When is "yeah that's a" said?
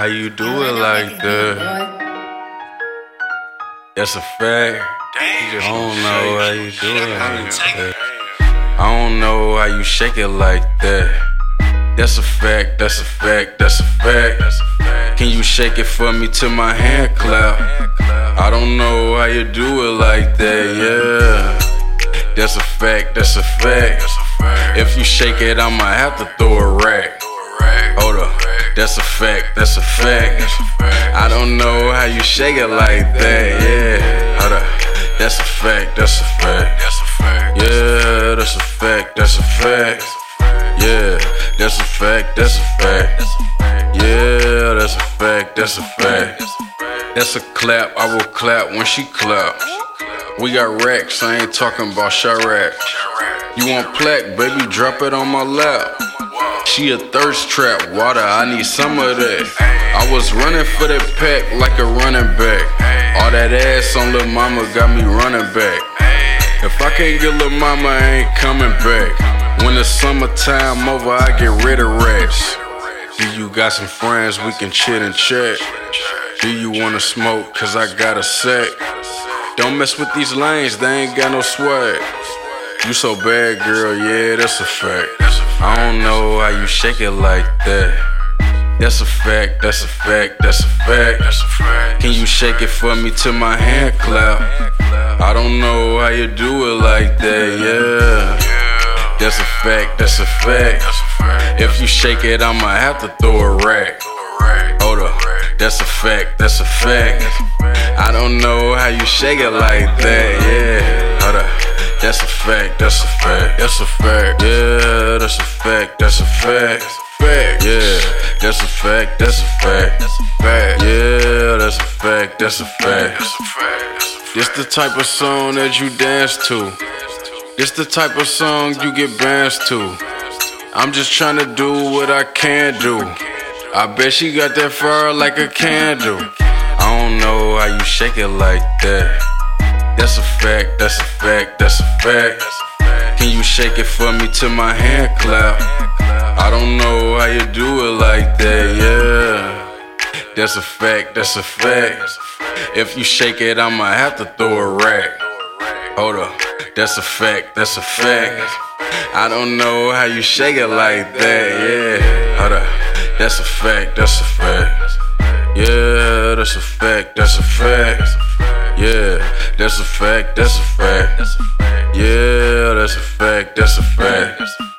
20.80-22.64, 37.60-38.60, 40.80-41.84, 44.00-45.00, 83.94-84.64, 97.60-99.44, 114.42-115.42, 117.64-118.66, 120.82-121.84, 148.80-150.62, 165.54-166.60, 168.80-169.84, 171.94-173.00